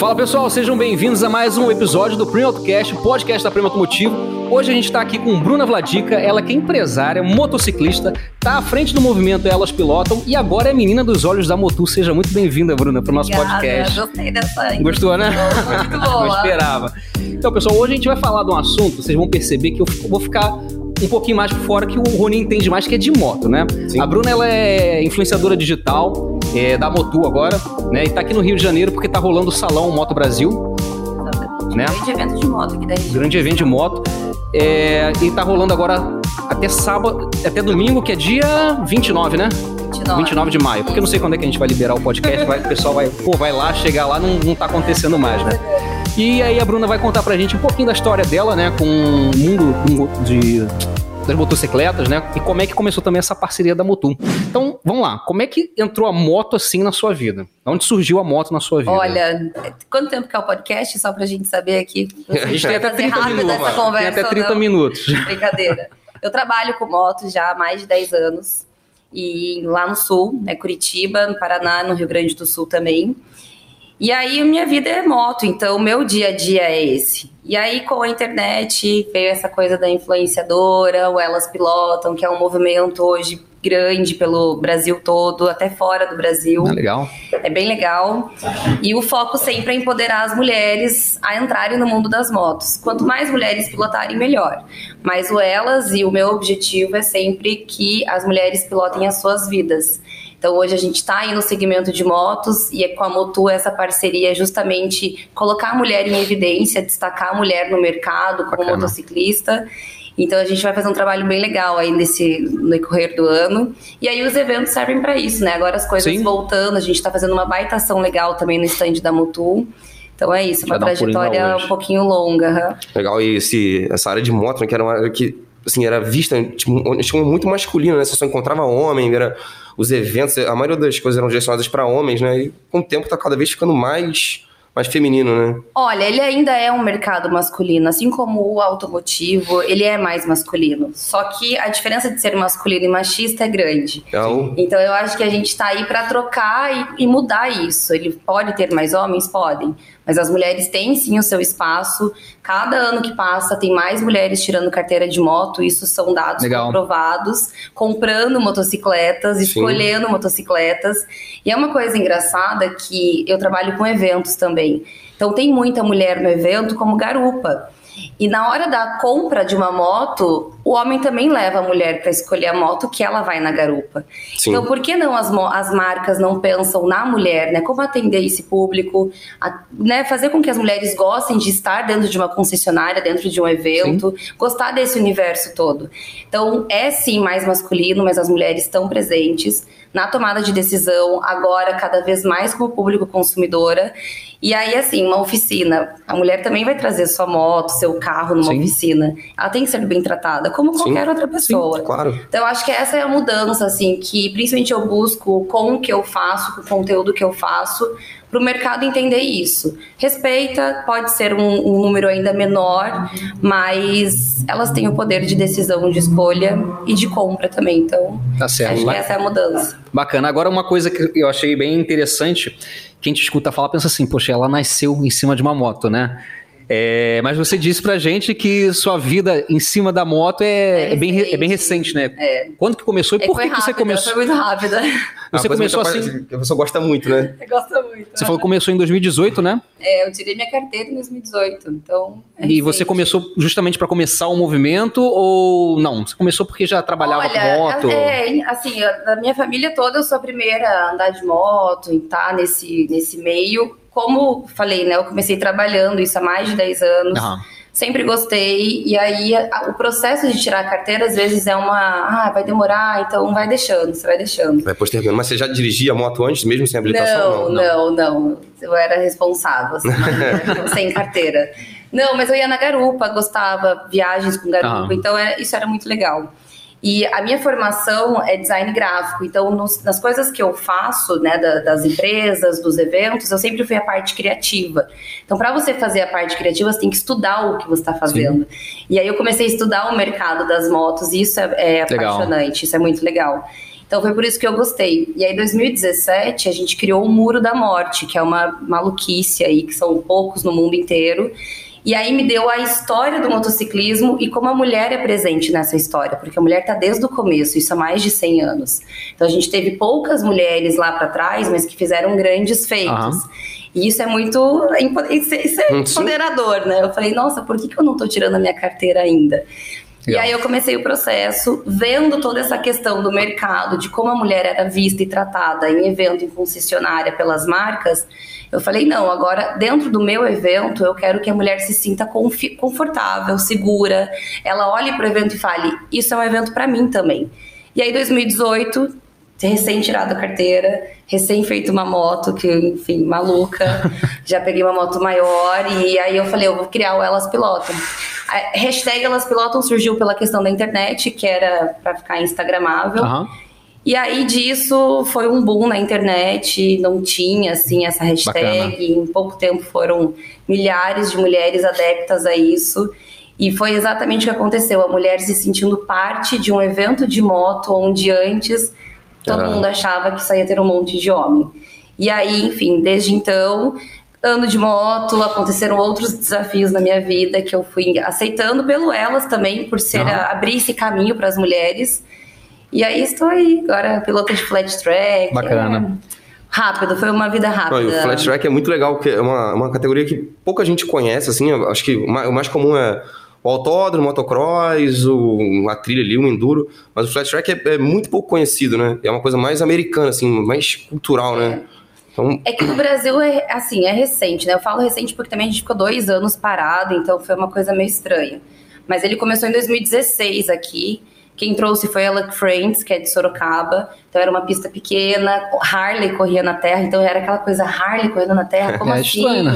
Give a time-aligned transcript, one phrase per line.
[0.00, 4.16] Fala pessoal, sejam bem-vindos a mais um episódio do Prêmio Autocast, podcast da Prêmio Automotivo.
[4.50, 8.62] Hoje a gente está aqui com Bruna Vladica, ela que é empresária, motociclista, está à
[8.62, 11.86] frente do movimento Elas Pilotam e agora é menina dos olhos da Motu.
[11.86, 14.00] Seja muito bem-vinda, Bruna, para o nosso Obrigada, podcast.
[14.00, 14.76] Gostei dessa.
[14.82, 15.32] Gostou, né?
[15.68, 16.26] Muito boa.
[16.28, 16.94] Não esperava.
[17.20, 19.86] Então, pessoal, hoje a gente vai falar de um assunto, vocês vão perceber que eu
[20.08, 23.10] vou ficar um pouquinho mais por fora que o Rony entende mais, que é de
[23.10, 23.66] moto, né?
[23.86, 24.00] Sim.
[24.00, 27.60] A Bruna, ela é influenciadora digital, é, da Motu agora,
[27.90, 28.04] né?
[28.04, 30.74] E tá aqui no Rio de Janeiro porque tá rolando o Salão Moto Brasil,
[31.20, 31.76] Exatamente.
[31.76, 31.84] Né?
[31.86, 33.12] Grande evento de moto aqui da região.
[33.14, 34.02] grande evento de moto.
[34.52, 36.02] É, e tá rolando agora
[36.48, 39.48] até sábado, até domingo, que é dia 29, né?
[39.92, 40.22] 29.
[40.22, 40.82] 29 de maio.
[40.84, 42.62] Porque eu não sei quando é que a gente vai liberar o podcast, vai, o
[42.68, 45.52] pessoal vai, pô, vai lá, chegar lá, não, não tá acontecendo mais, né?
[46.16, 48.84] E aí a Bruna vai contar pra gente um pouquinho da história dela, né, com
[48.84, 50.66] o mundo do- de,
[51.26, 54.16] das motocicletas, né, e como é que começou também essa parceria da Motu.
[54.48, 57.44] Então, vamos lá, como é que entrou a moto assim na sua vida?
[57.44, 58.90] De onde surgiu a moto na sua vida?
[58.90, 59.52] Olha,
[59.88, 60.98] quanto tempo que é o podcast?
[60.98, 62.08] Só pra gente saber aqui.
[62.28, 63.60] a gente tem até Fazer 30 rápido minutos.
[63.60, 64.56] essa Tem conversa, até 30 não.
[64.56, 65.06] minutos.
[65.24, 65.90] Brincadeira.
[66.22, 68.66] Eu trabalho com moto já há mais de 10 anos.
[69.12, 73.16] E lá no sul, né, Curitiba, no Paraná, no Rio Grande do Sul também.
[73.98, 77.30] E aí minha vida é moto, então o meu dia a dia é esse.
[77.50, 82.30] E aí com a internet veio essa coisa da influenciadora, o Elas Pilotam, que é
[82.30, 86.64] um movimento hoje grande pelo Brasil todo, até fora do Brasil.
[86.64, 87.08] Ah, legal.
[87.32, 88.30] É bem legal.
[88.80, 92.76] E o foco sempre é empoderar as mulheres a entrarem no mundo das motos.
[92.76, 94.64] Quanto mais mulheres pilotarem, melhor.
[95.02, 99.48] Mas o elas e o meu objetivo é sempre que as mulheres pilotem as suas
[99.48, 100.00] vidas.
[100.40, 103.46] Então hoje a gente está aí no segmento de motos e é com a Motu
[103.50, 108.56] essa parceria é justamente colocar a mulher em evidência, destacar a mulher no mercado como
[108.56, 108.76] Bacana.
[108.76, 109.68] motociclista.
[110.16, 113.74] Então a gente vai fazer um trabalho bem legal aí nesse no decorrer do ano.
[114.00, 115.52] E aí os eventos servem para isso, né?
[115.52, 116.22] Agora as coisas Sim.
[116.22, 119.68] voltando, a gente está fazendo uma baita ação legal também no stand da Motu.
[120.16, 121.64] Então é isso, uma um trajetória hoje.
[121.66, 122.78] um pouquinho longa.
[122.94, 126.00] Legal, e esse, essa área de moto, né, que era uma área que, assim, era
[126.00, 126.72] vista, tipo,
[127.24, 128.04] muito masculino, né?
[128.04, 129.36] Você só encontrava homem, era
[129.76, 132.38] os eventos, a maioria das coisas eram direcionadas para homens, né?
[132.38, 135.60] E com o tempo tá cada vez ficando mais, mais feminino, né?
[135.74, 140.90] Olha, ele ainda é um mercado masculino, assim como o automotivo, ele é mais masculino.
[140.94, 144.04] Só que a diferença de ser masculino e machista é grande.
[144.06, 147.92] Então, Então eu acho que a gente tá aí para trocar e, e mudar isso.
[147.92, 149.26] Ele pode ter mais homens?
[149.26, 149.74] Podem.
[150.06, 152.12] Mas as mulheres têm sim o seu espaço.
[152.42, 155.62] Cada ano que passa tem mais mulheres tirando carteira de moto.
[155.62, 156.66] Isso são dados Legal.
[156.66, 157.50] comprovados.
[157.74, 159.44] Comprando motocicletas, Sim.
[159.44, 160.96] escolhendo motocicletas.
[161.44, 164.59] E é uma coisa engraçada que eu trabalho com eventos também.
[165.16, 167.68] Então tem muita mulher no evento como garupa.
[168.18, 172.10] E na hora da compra de uma moto, o homem também leva a mulher para
[172.10, 174.04] escolher a moto que ela vai na garupa.
[174.38, 174.50] sim.
[174.50, 177.60] Então, por que não as, as marcas não pensam na mulher, né?
[177.60, 179.10] Como atender esse público,
[179.40, 180.04] a- né?
[180.04, 183.48] Fazer com que as mulheres gostem de estar dentro de uma concessionária, dentro de um
[183.48, 185.90] evento, gostar desse universo todo.
[186.28, 191.74] Então, é sim mais masculino, mas as mulheres estão presentes na tomada de decisão, agora
[191.74, 193.92] cada vez mais como público consumidora.
[194.42, 195.94] E aí, assim, uma oficina.
[196.08, 198.58] A mulher também vai trazer sua moto, seu carro numa Sim.
[198.58, 199.14] oficina.
[199.36, 200.84] Ela tem que ser bem tratada, como Sim.
[200.84, 201.80] qualquer outra pessoa.
[201.80, 202.18] claro.
[202.28, 205.80] Então, eu acho que essa é a mudança, assim, que principalmente eu busco com o
[205.80, 207.86] que eu faço, com o conteúdo que eu faço,
[208.30, 209.76] para o mercado entender isso.
[209.98, 213.10] Respeita, pode ser um, um número ainda menor,
[213.42, 217.78] mas elas têm o poder de decisão, de escolha e de compra também.
[217.78, 218.74] Então, Tá certo.
[218.74, 219.78] acho que essa é a mudança.
[219.92, 220.28] Bacana.
[220.28, 222.56] Agora, uma coisa que eu achei bem interessante,
[223.00, 226.22] quem te escuta falar pensa assim, poxa, ela nasceu em cima de uma moto, né?
[226.72, 230.92] É, mas você disse pra gente que sua vida em cima da moto é, É
[230.92, 231.92] é bem, é bem recente.
[231.96, 232.12] né?
[232.16, 232.46] É.
[232.56, 234.12] Quando que começou e É, por que, que você rápida, começou?
[234.12, 234.80] Foi muito rápida.
[235.32, 236.26] Você começou muito assim.
[236.34, 237.34] A pessoa gosta muito, né?
[237.38, 238.08] Você gosta muito.
[238.14, 239.60] Você falou que começou em 2018, né?
[239.78, 242.22] É, eu tirei minha carteira em 2018, então...
[242.36, 242.88] é E você recente.
[242.88, 246.06] começou justamente pra começar o movimento ou não?
[246.06, 247.90] Você começou porque já trabalhava Olha, com moto?
[247.90, 251.92] É, assim, eu- da minha família toda, eu sou a primeira a andar de moto,
[251.92, 253.78] em estar nesse, nesse meio.
[253.90, 254.96] Como falei, né?
[254.96, 257.18] Eu comecei trabalhando isso há mais de 10 anos.
[257.18, 257.40] Aham.
[257.72, 258.82] Sempre gostei.
[258.84, 261.78] E aí, a- o processo de tirar a carteira, às vezes, é uma.
[261.78, 264.62] Ah, vai demorar, então vai deixando, você vai deixando.
[264.64, 265.16] Vai postergando.
[265.16, 267.48] Mas você já dirigia a moto antes, mesmo sem habilitação?
[267.50, 269.88] Não, não, não, Eu era responsável, assim,
[270.74, 271.50] sem carteira.
[271.92, 274.92] Não, mas eu ia na garupa, gostava, viagens com garupa, Aham.
[274.92, 276.32] então era- isso era muito legal.
[276.82, 281.36] E a minha formação é design gráfico, então nos- nas coisas que eu faço, né,
[281.36, 284.88] da- das empresas, dos eventos, eu sempre fui a parte criativa.
[285.24, 287.92] Então, para você fazer a parte criativa, você tem que estudar o que você está
[287.92, 288.46] fazendo.
[288.88, 292.64] E aí eu comecei a estudar o mercado das motos, e isso é, é apaixonante,
[292.64, 293.46] isso é muito legal.
[293.86, 295.12] Então foi por isso que eu gostei.
[295.16, 299.44] E aí, em 2017, a gente criou o Muro da Morte, que é uma maluquice
[299.44, 301.30] aí, que são poucos no mundo inteiro.
[301.84, 305.76] E aí me deu a história do motociclismo e como a mulher é presente nessa
[305.76, 308.80] história, porque a mulher está desde o começo, isso há mais de 100 anos.
[309.14, 313.16] Então a gente teve poucas mulheres lá para trás, mas que fizeram grandes feitos.
[313.16, 313.30] Uhum.
[313.74, 314.68] E isso é muito.
[315.10, 316.82] Isso é empoderador, né?
[316.82, 319.44] Eu falei, nossa, por que, que eu não estou tirando a minha carteira ainda?
[320.06, 324.14] E aí eu comecei o processo, vendo toda essa questão do mercado, de como a
[324.14, 328.06] mulher era vista e tratada em evento, em concessionária pelas marcas.
[328.52, 332.04] Eu falei, não, agora dentro do meu evento, eu quero que a mulher se sinta
[332.04, 334.10] confortável, segura.
[334.44, 337.30] Ela olhe para o evento e fale, isso é um evento para mim também.
[337.74, 338.92] E aí, 2018,
[339.40, 343.90] recém tirado a carteira, recém feito uma moto, que, enfim, maluca.
[344.26, 347.74] já peguei uma moto maior e aí eu falei, eu vou criar o Elas Pilotam.
[348.28, 353.02] A hashtag Elas Pilotam surgiu pela questão da internet, que era para ficar instagramável.
[353.02, 353.28] Uhum.
[353.84, 358.82] E aí disso foi um boom na internet, não tinha assim essa hashtag, Bacana.
[358.82, 360.14] em pouco tempo foram
[360.46, 362.92] milhares de mulheres adeptas a isso.
[363.38, 367.22] E foi exatamente o que aconteceu, a mulher se sentindo parte de um evento de
[367.22, 368.74] moto onde antes
[369.24, 371.48] todo mundo achava que só ia ter um monte de homem.
[371.98, 373.76] E aí, enfim, desde então,
[374.22, 379.26] ando de moto, aconteceram outros desafios na minha vida que eu fui aceitando pelo elas
[379.26, 382.04] também, por ser a, abrir esse caminho para as mulheres.
[382.72, 385.34] E aí estou aí, agora piloto de flat track.
[385.34, 385.98] Bacana.
[386.06, 386.20] É
[386.50, 387.98] rápido, foi uma vida rápida.
[387.98, 391.30] O flat track é muito legal, porque é uma, uma categoria que pouca gente conhece,
[391.30, 393.02] assim, acho que o mais comum é
[393.42, 397.74] o autódromo, o motocross, o, a trilha ali, o enduro, mas o flat track é,
[397.74, 398.98] é, muito pouco conhecido, né?
[399.02, 401.46] É uma coisa mais americana, assim, mais cultural, né?
[401.46, 401.48] é.
[401.48, 401.62] né?
[402.12, 402.42] Então...
[402.44, 404.54] É que no Brasil é assim, é recente, né?
[404.54, 407.72] Eu falo recente porque também a gente ficou dois anos parado, então foi uma coisa
[407.72, 408.40] meio estranha.
[408.86, 411.02] Mas ele começou em 2016 aqui.
[411.40, 413.88] Quem trouxe foi a Luck Friends, que é de Sorocaba.
[414.10, 418.34] Então era uma pista pequena, Harley corria na terra, então era aquela coisa Harley correndo
[418.34, 419.24] na terra, como é assim?
[419.24, 419.50] Estranho?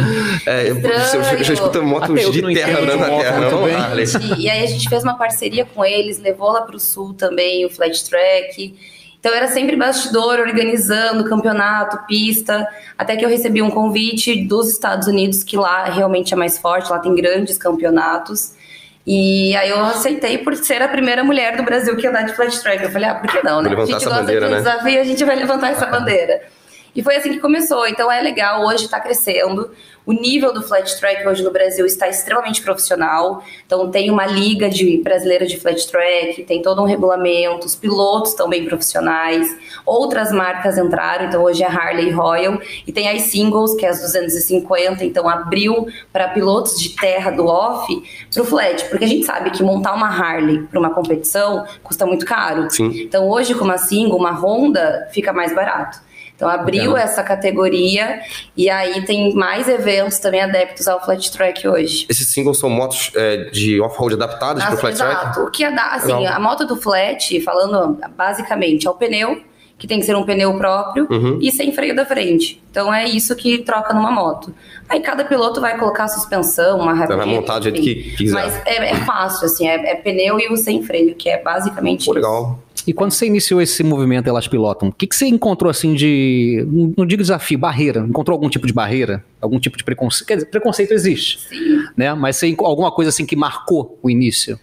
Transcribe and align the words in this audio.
É, 0.46 0.68
estranho. 0.68 1.44
Já 1.44 1.52
escuto 1.52 1.82
motos 1.82 2.32
de 2.32 2.54
terra 2.54 2.80
andando 2.80 3.00
na 3.00 3.18
terra, 3.18 3.50
não 3.50 3.64
Harley. 3.66 4.06
E 4.38 4.48
aí 4.48 4.64
a 4.64 4.66
gente 4.66 4.88
fez 4.88 5.02
uma 5.02 5.18
parceria 5.18 5.66
com 5.66 5.84
eles, 5.84 6.18
levou 6.18 6.52
lá 6.52 6.62
para 6.62 6.74
o 6.74 6.80
sul 6.80 7.12
também 7.12 7.66
o 7.66 7.68
flat 7.68 8.02
track. 8.08 8.74
Então 9.20 9.34
era 9.34 9.48
sempre 9.48 9.76
bastidor, 9.76 10.40
organizando 10.40 11.22
campeonato, 11.24 11.98
pista, 12.06 12.66
até 12.96 13.14
que 13.14 13.26
eu 13.26 13.28
recebi 13.28 13.60
um 13.60 13.70
convite 13.70 14.46
dos 14.46 14.70
Estados 14.70 15.06
Unidos, 15.06 15.44
que 15.44 15.58
lá 15.58 15.84
realmente 15.84 16.32
é 16.32 16.36
mais 16.36 16.56
forte, 16.56 16.90
lá 16.90 16.98
tem 16.98 17.14
grandes 17.14 17.58
campeonatos. 17.58 18.54
E 19.06 19.54
aí 19.54 19.68
eu 19.68 19.84
aceitei 19.84 20.38
por 20.38 20.56
ser 20.56 20.80
a 20.80 20.88
primeira 20.88 21.22
mulher 21.22 21.56
do 21.56 21.62
Brasil 21.62 21.94
que 21.96 22.04
ia 22.04 22.10
andar 22.10 22.22
de 22.22 22.32
flat 22.34 22.58
track. 22.60 22.82
Eu 22.82 22.90
falei, 22.90 23.08
ah, 23.08 23.14
por 23.14 23.30
que 23.30 23.44
não, 23.44 23.60
né? 23.60 23.68
A 23.70 23.84
gente 23.84 23.92
gosta 23.92 24.10
bandeira, 24.10 24.40
de 24.40 24.46
um 24.46 24.50
né? 24.50 24.62
desafio, 24.62 25.00
a 25.00 25.04
gente 25.04 25.24
vai 25.24 25.36
levantar 25.36 25.70
essa 25.70 25.86
bandeira. 25.86 26.42
E 26.94 27.02
foi 27.02 27.16
assim 27.16 27.32
que 27.32 27.40
começou. 27.40 27.86
Então 27.86 28.10
é 28.10 28.20
legal, 28.20 28.64
hoje 28.64 28.84
está 28.84 29.00
crescendo. 29.00 29.70
O 30.06 30.12
nível 30.12 30.52
do 30.52 30.62
flat 30.62 31.00
track 31.00 31.26
hoje 31.26 31.42
no 31.42 31.50
Brasil 31.50 31.86
está 31.86 32.06
extremamente 32.06 32.60
profissional. 32.60 33.42
Então 33.66 33.90
tem 33.90 34.10
uma 34.10 34.26
liga 34.26 34.68
de 34.68 34.98
brasileira 34.98 35.46
de 35.46 35.58
flat 35.58 35.86
track, 35.90 36.44
tem 36.44 36.60
todo 36.60 36.82
um 36.82 36.84
regulamento, 36.84 37.66
os 37.66 37.74
pilotos 37.74 38.30
estão 38.30 38.48
bem 38.48 38.66
profissionais. 38.66 39.48
Outras 39.84 40.30
marcas 40.30 40.76
entraram, 40.76 41.26
então 41.26 41.42
hoje 41.42 41.62
é 41.62 41.66
Harley 41.66 42.10
Royal 42.10 42.60
e 42.86 42.92
tem 42.92 43.08
as 43.08 43.22
singles, 43.22 43.74
que 43.74 43.86
é 43.86 43.88
as 43.88 44.00
250, 44.00 45.04
então 45.04 45.28
abriu 45.28 45.88
para 46.12 46.28
pilotos 46.28 46.78
de 46.78 46.90
terra 46.90 47.30
do 47.30 47.46
off 47.46 47.86
para 48.32 48.42
o 48.42 48.44
flat, 48.44 48.84
porque 48.90 49.04
a 49.04 49.08
gente 49.08 49.24
sabe 49.24 49.50
que 49.50 49.62
montar 49.62 49.94
uma 49.94 50.08
Harley 50.08 50.62
para 50.64 50.78
uma 50.78 50.90
competição 50.90 51.64
custa 51.82 52.04
muito 52.04 52.26
caro. 52.26 52.70
Sim. 52.70 52.90
Então 53.00 53.28
hoje 53.28 53.54
com 53.54 53.64
uma 53.64 53.78
single, 53.78 54.18
uma 54.18 54.32
Honda 54.32 55.08
fica 55.12 55.32
mais 55.32 55.54
barato. 55.54 55.98
Então 56.44 56.50
abriu 56.50 56.94
essa 56.96 57.22
categoria 57.22 58.20
e 58.54 58.68
aí 58.68 59.02
tem 59.06 59.34
mais 59.34 59.66
eventos 59.66 60.18
também 60.18 60.42
adeptos 60.42 60.86
ao 60.86 61.02
flat 61.02 61.32
track 61.32 61.66
hoje. 61.66 62.06
Esses 62.08 62.30
singles 62.32 62.58
são 62.58 62.68
motos 62.68 63.10
é, 63.16 63.44
de 63.50 63.80
off-road 63.80 64.14
adaptadas 64.14 64.62
para 64.62 64.74
o 64.74 64.76
flat 64.76 64.94
exato. 64.94 65.10
track? 65.10 65.24
Exato. 65.24 65.48
O 65.48 65.50
que 65.50 65.64
é 65.64 65.72
da, 65.72 65.86
assim, 65.92 66.26
a 66.26 66.38
moto 66.38 66.66
do 66.66 66.76
flat, 66.76 67.40
falando 67.40 67.98
basicamente, 68.14 68.86
é 68.86 68.90
o 68.90 68.94
pneu 68.94 69.40
que 69.76 69.88
tem 69.88 69.98
que 69.98 70.06
ser 70.06 70.14
um 70.14 70.24
pneu 70.24 70.56
próprio 70.56 71.06
uhum. 71.10 71.38
e 71.40 71.50
sem 71.50 71.72
freio 71.72 71.96
da 71.96 72.06
frente. 72.06 72.62
Então 72.70 72.92
é 72.92 73.06
isso 73.06 73.34
que 73.34 73.58
troca 73.58 73.92
numa 73.92 74.10
moto. 74.10 74.54
Aí 74.88 75.00
cada 75.00 75.24
piloto 75.24 75.60
vai 75.60 75.78
colocar 75.78 76.04
a 76.04 76.08
suspensão, 76.08 76.78
uma 76.78 76.92
rapidez. 76.92 77.18
Vai 77.18 77.26
montar 77.26 77.58
do 77.58 77.64
jeito 77.64 77.80
que 77.80 78.16
quiser. 78.16 78.34
Mas 78.34 78.62
é, 78.66 78.90
é 78.90 78.94
fácil, 78.96 79.46
assim, 79.46 79.66
é, 79.66 79.92
é, 79.92 79.94
pneu 79.96 80.38
e 80.38 80.52
o 80.52 80.56
sem 80.56 80.82
freio, 80.82 81.14
que 81.14 81.28
é 81.28 81.42
basicamente 81.42 82.04
Pô, 82.04 82.18
isso. 82.18 82.58
E 82.86 82.92
quando 82.92 83.12
você 83.12 83.26
iniciou 83.26 83.62
esse 83.62 83.82
movimento 83.82 84.28
Elas 84.28 84.46
Pilotam, 84.46 84.88
o 84.88 84.92
que, 84.92 85.06
que 85.06 85.16
você 85.16 85.26
encontrou 85.26 85.70
assim 85.70 85.94
de. 85.94 86.66
Não 86.96 87.06
digo 87.06 87.22
desafio, 87.22 87.58
barreira? 87.58 88.00
Encontrou 88.00 88.34
algum 88.34 88.48
tipo 88.48 88.66
de 88.66 88.72
barreira? 88.72 89.24
Algum 89.40 89.58
tipo 89.58 89.76
de 89.76 89.84
preconceito? 89.84 90.26
Quer 90.26 90.34
dizer, 90.36 90.46
preconceito 90.46 90.92
existe. 90.92 91.40
Sim. 91.48 91.84
Né? 91.96 92.12
Mas 92.14 92.36
você, 92.36 92.54
alguma 92.58 92.92
coisa 92.92 93.08
assim 93.08 93.24
que 93.24 93.36
marcou 93.36 93.98
o 94.02 94.10
início? 94.10 94.58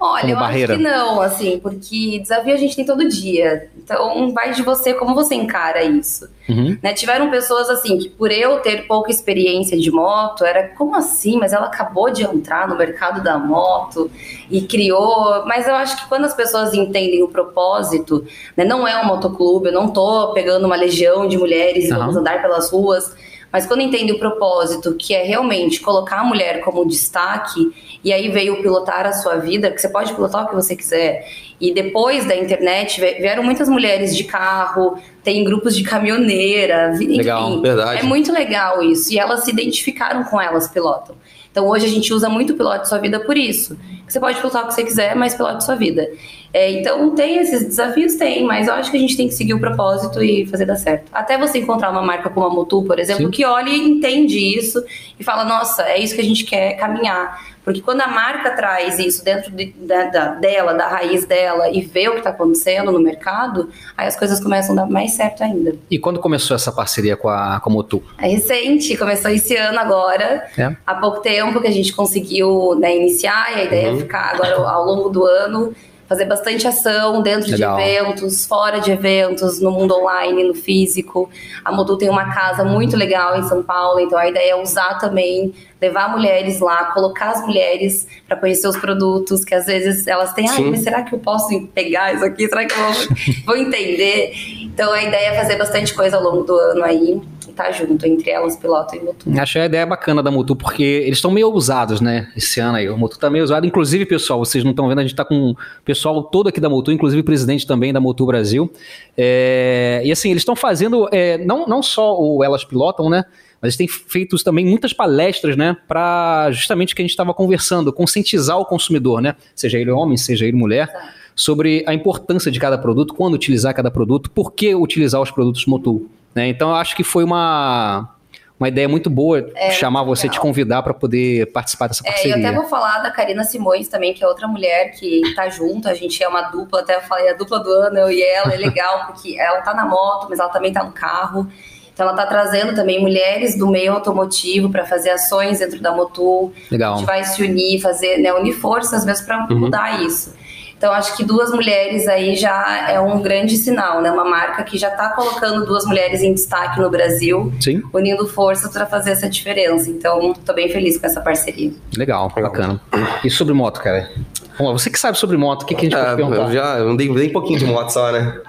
Olha, 0.00 0.30
eu 0.30 0.36
barreira? 0.38 0.72
acho 0.72 0.82
que 0.82 0.88
não, 0.88 1.20
assim, 1.20 1.60
porque 1.60 2.20
desafio 2.20 2.54
a 2.54 2.56
gente 2.56 2.74
tem 2.74 2.86
todo 2.86 3.06
dia. 3.06 3.68
Então, 3.76 4.32
vai 4.32 4.54
de 4.54 4.62
você, 4.62 4.94
como 4.94 5.14
você 5.14 5.34
encara 5.34 5.82
isso. 5.82 6.26
Uhum. 6.48 6.78
Né? 6.82 6.94
Tiveram 6.94 7.30
pessoas, 7.30 7.68
assim, 7.68 7.98
que 7.98 8.08
por 8.08 8.32
eu 8.32 8.60
ter 8.60 8.86
pouca 8.86 9.10
experiência 9.10 9.78
de 9.78 9.90
moto, 9.90 10.42
era 10.42 10.68
como 10.68 10.96
assim? 10.96 11.38
Mas 11.38 11.52
ela 11.52 11.66
acabou 11.66 12.10
de 12.10 12.22
entrar 12.22 12.66
no 12.66 12.78
mercado 12.78 13.22
da 13.22 13.38
moto 13.38 14.10
e 14.50 14.62
criou. 14.62 15.44
Mas 15.44 15.68
eu 15.68 15.74
acho 15.74 15.96
que 15.98 16.08
quando 16.08 16.24
as 16.24 16.34
pessoas 16.34 16.72
entendem 16.72 17.22
o 17.22 17.28
propósito, 17.28 18.24
né? 18.56 18.64
não 18.64 18.88
é 18.88 18.98
um 19.02 19.04
motoclube, 19.04 19.66
eu 19.66 19.72
não 19.72 19.88
tô 19.88 20.32
pegando 20.32 20.64
uma 20.64 20.76
legião 20.76 21.28
de 21.28 21.36
mulheres 21.36 21.90
e 21.90 21.92
uhum. 21.92 21.98
vamos 21.98 22.16
andar 22.16 22.40
pelas 22.40 22.70
ruas 22.70 23.14
mas 23.52 23.66
quando 23.66 23.80
entende 23.80 24.12
o 24.12 24.18
propósito, 24.18 24.94
que 24.94 25.14
é 25.14 25.22
realmente 25.22 25.80
colocar 25.80 26.20
a 26.20 26.24
mulher 26.24 26.60
como 26.60 26.86
destaque, 26.86 27.72
e 28.02 28.12
aí 28.12 28.28
veio 28.28 28.62
pilotar 28.62 29.06
a 29.06 29.12
sua 29.12 29.36
vida, 29.36 29.70
que 29.70 29.80
você 29.80 29.88
pode 29.88 30.14
pilotar 30.14 30.44
o 30.44 30.48
que 30.48 30.54
você 30.54 30.76
quiser. 30.76 31.28
E 31.60 31.74
depois 31.74 32.24
da 32.24 32.34
internet 32.34 33.00
vieram 33.00 33.42
muitas 33.42 33.68
mulheres 33.68 34.16
de 34.16 34.24
carro, 34.24 34.98
tem 35.22 35.44
grupos 35.44 35.76
de 35.76 35.82
caminhoneira, 35.82 36.92
enfim, 36.94 37.16
legal, 37.16 37.60
verdade. 37.60 38.00
é 38.00 38.02
muito 38.02 38.32
legal 38.32 38.82
isso. 38.82 39.12
E 39.12 39.18
elas 39.18 39.44
se 39.44 39.50
identificaram 39.50 40.24
com 40.24 40.40
elas 40.40 40.68
pilotam. 40.68 41.16
Então 41.50 41.68
hoje 41.68 41.86
a 41.86 41.88
gente 41.88 42.12
usa 42.12 42.28
muito 42.28 42.52
o 42.52 42.56
piloto 42.56 42.82
de 42.82 42.88
sua 42.88 42.98
vida 42.98 43.18
por 43.20 43.36
isso. 43.36 43.76
Você 44.06 44.18
pode 44.18 44.38
pilotar 44.38 44.64
o 44.64 44.68
que 44.68 44.74
você 44.74 44.82
quiser, 44.82 45.14
mas 45.14 45.34
pilote 45.34 45.64
sua 45.64 45.76
vida. 45.76 46.08
É, 46.52 46.72
então 46.72 47.14
tem 47.14 47.36
esses 47.38 47.64
desafios, 47.64 48.16
tem, 48.16 48.44
mas 48.44 48.66
eu 48.66 48.74
acho 48.74 48.90
que 48.90 48.96
a 48.96 49.00
gente 49.00 49.16
tem 49.16 49.28
que 49.28 49.34
seguir 49.34 49.54
o 49.54 49.60
propósito 49.60 50.20
e 50.22 50.46
fazer 50.46 50.66
dar 50.66 50.76
certo. 50.76 51.08
Até 51.12 51.38
você 51.38 51.58
encontrar 51.58 51.90
uma 51.90 52.02
marca 52.02 52.28
como 52.28 52.44
a 52.46 52.50
Motu, 52.50 52.82
por 52.82 52.98
exemplo, 52.98 53.26
Sim. 53.26 53.30
que 53.30 53.44
olha 53.44 53.70
e 53.70 53.78
entende 53.78 54.36
isso 54.36 54.82
e 55.18 55.22
fala, 55.22 55.44
nossa, 55.44 55.84
é 55.84 55.98
isso 55.98 56.14
que 56.14 56.20
a 56.20 56.24
gente 56.24 56.44
quer 56.44 56.74
caminhar. 56.74 57.40
Porque 57.64 57.80
quando 57.80 58.00
a 58.00 58.08
marca 58.08 58.50
traz 58.50 58.98
isso 58.98 59.24
dentro 59.24 59.50
de, 59.50 59.66
da, 59.78 60.04
da, 60.04 60.26
dela, 60.34 60.72
da 60.72 60.88
raiz 60.88 61.24
dela, 61.26 61.68
e 61.70 61.82
vê 61.82 62.08
o 62.08 62.12
que 62.12 62.18
está 62.18 62.30
acontecendo 62.30 62.90
no 62.90 62.98
mercado, 62.98 63.68
aí 63.96 64.06
as 64.06 64.16
coisas 64.16 64.40
começam 64.40 64.72
a 64.72 64.82
dar 64.82 64.90
mais 64.90 65.12
certo 65.12 65.42
ainda. 65.42 65.74
E 65.90 65.98
quando 65.98 66.18
começou 66.20 66.54
essa 66.54 66.72
parceria 66.72 67.16
com 67.16 67.28
a, 67.28 67.60
com 67.60 67.70
a 67.70 67.72
Motu? 67.72 68.02
É 68.18 68.28
recente, 68.28 68.96
começou 68.96 69.30
esse 69.30 69.56
ano 69.56 69.78
agora. 69.78 70.48
É. 70.56 70.74
Há 70.86 70.94
pouco 70.94 71.20
tempo 71.20 71.60
que 71.60 71.68
a 71.68 71.72
gente 71.72 71.92
conseguiu 71.92 72.74
né, 72.78 72.96
iniciar, 72.96 73.52
e 73.52 73.60
a 73.60 73.64
ideia 73.64 73.86
é 73.86 73.90
uhum. 73.90 73.96
é 73.96 74.00
ficar 74.00 74.34
agora 74.34 74.56
ao 74.56 74.84
longo 74.84 75.08
do 75.08 75.24
ano 75.24 75.74
fazer 76.10 76.24
bastante 76.24 76.66
ação 76.66 77.22
dentro 77.22 77.52
Legal. 77.52 77.76
de 77.76 77.82
eventos, 77.84 78.44
fora 78.44 78.80
de 78.80 78.90
eventos, 78.90 79.60
no 79.60 79.70
mundo 79.70 79.94
online, 79.94 80.42
no 80.42 80.54
físico. 80.54 81.30
A 81.64 81.70
Modu 81.70 81.96
tem 81.96 82.08
uma 82.08 82.34
casa 82.34 82.64
muito 82.64 82.96
legal 82.96 83.38
em 83.38 83.44
São 83.44 83.62
Paulo, 83.62 84.00
então 84.00 84.18
a 84.18 84.28
ideia 84.28 84.50
é 84.50 84.56
usar 84.56 84.98
também, 84.98 85.54
levar 85.80 86.10
mulheres 86.10 86.58
lá, 86.58 86.86
colocar 86.86 87.30
as 87.30 87.46
mulheres 87.46 88.08
para 88.26 88.36
conhecer 88.36 88.66
os 88.66 88.76
produtos, 88.76 89.44
que 89.44 89.54
às 89.54 89.66
vezes 89.66 90.04
elas 90.08 90.32
têm, 90.32 90.48
Sim. 90.48 90.72
mas 90.72 90.80
será 90.80 91.04
que 91.04 91.14
eu 91.14 91.18
posso 91.20 91.64
pegar 91.68 92.12
isso 92.12 92.24
aqui? 92.24 92.48
Será 92.48 92.66
que 92.66 92.74
eu 92.74 92.82
vou, 92.82 92.92
vou 93.46 93.56
entender? 93.56 94.32
Então 94.64 94.92
a 94.92 95.04
ideia 95.04 95.28
é 95.28 95.36
fazer 95.36 95.54
bastante 95.58 95.94
coisa 95.94 96.16
ao 96.16 96.24
longo 96.24 96.42
do 96.42 96.56
ano 96.56 96.82
aí, 96.82 97.22
e 97.50 97.52
tá 97.52 97.70
junto, 97.72 98.06
entre 98.06 98.30
elas, 98.30 98.56
piloto 98.56 98.94
e 98.94 99.00
Motu. 99.00 99.30
Achei 99.38 99.62
a 99.62 99.66
ideia 99.66 99.84
bacana 99.84 100.22
da 100.22 100.30
Mutu, 100.30 100.54
porque 100.54 100.82
eles 100.82 101.18
estão 101.18 101.30
meio 101.30 101.50
ousados, 101.50 102.00
né? 102.00 102.30
Esse 102.36 102.60
ano 102.60 102.76
aí. 102.76 102.88
O 102.88 102.96
Mutu 102.96 103.18
tá 103.18 103.28
meio 103.28 103.42
ousado. 103.42 103.66
Inclusive, 103.66 104.06
pessoal, 104.06 104.38
vocês 104.38 104.64
não 104.64 104.70
estão 104.70 104.88
vendo, 104.88 105.00
a 105.00 105.02
gente 105.02 105.14
tá 105.14 105.24
com 105.24 105.50
o 105.50 105.56
pessoal 105.84 106.22
todo 106.22 106.48
aqui 106.48 106.60
da 106.60 106.68
Mutu, 106.68 106.92
inclusive 106.92 107.20
o 107.20 107.24
presidente 107.24 107.66
também 107.66 107.92
da 107.92 108.00
Mutu 108.00 108.24
Brasil. 108.24 108.70
É, 109.16 110.00
E 110.04 110.12
assim, 110.12 110.30
eles 110.30 110.42
estão 110.42 110.56
fazendo, 110.56 111.08
é, 111.12 111.38
não, 111.38 111.66
não 111.66 111.82
só 111.82 112.18
o 112.18 112.42
Elas 112.44 112.64
Pilotam, 112.64 113.10
né? 113.10 113.24
Mas 113.60 113.74
eles 113.74 113.76
têm 113.76 113.88
feito 113.88 114.36
também 114.42 114.64
muitas 114.64 114.92
palestras, 114.92 115.56
né? 115.56 115.76
Para 115.86 116.50
justamente 116.50 116.92
o 116.92 116.96
que 116.96 117.02
a 117.02 117.04
gente 117.04 117.10
estava 117.10 117.34
conversando, 117.34 117.92
conscientizar 117.92 118.58
o 118.58 118.64
consumidor, 118.64 119.20
né? 119.20 119.36
Seja 119.54 119.78
ele 119.78 119.90
homem, 119.90 120.16
seja 120.16 120.46
ele 120.46 120.56
mulher. 120.56 120.88
Sobre 121.34 121.84
a 121.86 121.94
importância 121.94 122.50
de 122.50 122.58
cada 122.58 122.78
produto, 122.78 123.14
quando 123.14 123.34
utilizar 123.34 123.74
cada 123.74 123.90
produto, 123.90 124.30
por 124.30 124.52
que 124.52 124.74
utilizar 124.74 125.20
os 125.20 125.30
produtos 125.30 125.66
Motul. 125.66 126.08
Né? 126.34 126.48
Então, 126.48 126.70
eu 126.70 126.76
acho 126.76 126.94
que 126.94 127.02
foi 127.02 127.24
uma, 127.24 128.08
uma 128.58 128.68
ideia 128.68 128.88
muito 128.88 129.10
boa 129.10 129.44
chamar 129.72 130.02
você, 130.04 130.24
legal. 130.28 130.34
te 130.34 130.40
convidar 130.40 130.82
para 130.82 130.94
poder 130.94 131.46
participar 131.52 131.88
dessa 131.88 132.02
É, 132.04 132.08
eu 132.08 132.12
parceria. 132.12 132.36
até 132.36 132.52
vou 132.52 132.66
falar 132.68 132.98
da 132.98 133.10
Karina 133.10 133.42
Simões 133.44 133.88
também, 133.88 134.14
que 134.14 134.22
é 134.22 134.26
outra 134.28 134.46
mulher 134.46 134.92
que 134.92 135.22
tá 135.34 135.48
junto, 135.48 135.88
a 135.88 135.94
gente 135.94 136.22
é 136.22 136.28
uma 136.28 136.42
dupla, 136.42 136.80
até 136.80 136.96
eu 136.96 137.00
falei 137.02 137.28
a 137.30 137.34
dupla 137.34 137.58
do 137.60 137.70
ano, 137.70 137.98
eu 137.98 138.10
e 138.10 138.22
ela, 138.22 138.52
é 138.54 138.56
legal, 138.56 139.06
porque 139.12 139.36
ela 139.38 139.60
tá 139.62 139.74
na 139.74 139.84
moto, 139.86 140.26
mas 140.30 140.38
ela 140.38 140.48
também 140.50 140.72
tá 140.72 140.84
no 140.84 140.92
carro. 140.92 141.46
Então 141.92 142.08
ela 142.08 142.16
tá 142.16 142.24
trazendo 142.24 142.74
também 142.74 142.98
mulheres 142.98 143.58
do 143.58 143.66
meio 143.66 143.92
automotivo 143.92 144.70
para 144.70 144.86
fazer 144.86 145.10
ações 145.10 145.58
dentro 145.58 145.80
da 145.82 145.92
Motul. 145.92 146.50
A 146.56 146.72
Legal. 146.72 146.96
gente 146.96 147.06
vai 147.06 147.24
se 147.24 147.42
unir, 147.42 147.78
fazer, 147.82 148.16
né, 148.18 148.32
unir 148.32 148.52
forças 148.54 149.04
mesmo 149.04 149.26
para 149.26 149.46
Uhum. 149.50 149.58
mudar 149.58 150.00
isso. 150.02 150.34
Então, 150.80 150.94
acho 150.94 151.14
que 151.14 151.22
duas 151.22 151.50
mulheres 151.50 152.08
aí 152.08 152.34
já 152.34 152.88
é 152.90 152.98
um 152.98 153.20
grande 153.20 153.54
sinal, 153.58 154.00
né? 154.00 154.10
Uma 154.10 154.24
marca 154.24 154.64
que 154.64 154.78
já 154.78 154.88
está 154.88 155.10
colocando 155.10 155.66
duas 155.66 155.84
mulheres 155.84 156.22
em 156.22 156.32
destaque 156.32 156.80
no 156.80 156.88
Brasil, 156.88 157.52
Sim, 157.60 157.82
unindo 157.92 158.26
forças 158.26 158.72
para 158.72 158.86
fazer 158.86 159.10
essa 159.10 159.28
diferença. 159.28 159.90
Então, 159.90 160.32
tô 160.32 160.54
bem 160.54 160.70
feliz 160.70 160.96
com 160.96 161.04
essa 161.06 161.20
parceria. 161.20 161.70
legal, 161.94 162.32
bacana. 162.34 162.80
E 163.22 163.28
sobre 163.28 163.52
moto, 163.52 163.78
cara? 163.82 164.10
Vamos 164.56 164.72
lá, 164.72 164.78
você 164.78 164.88
que 164.88 164.98
sabe 164.98 165.18
sobre 165.18 165.36
moto, 165.36 165.64
o 165.64 165.66
que, 165.66 165.74
que 165.74 165.80
a 165.82 165.90
gente 165.90 165.94
Ah, 165.94 166.04
pode 166.04 166.16
perguntar? 166.16 166.42
eu 166.44 166.52
já 166.52 166.76
andei, 166.78 167.10
um 167.10 167.32
pouquinho 167.32 167.58
de 167.58 167.66
moto 167.66 167.90
só, 167.90 168.10
né? 168.10 168.40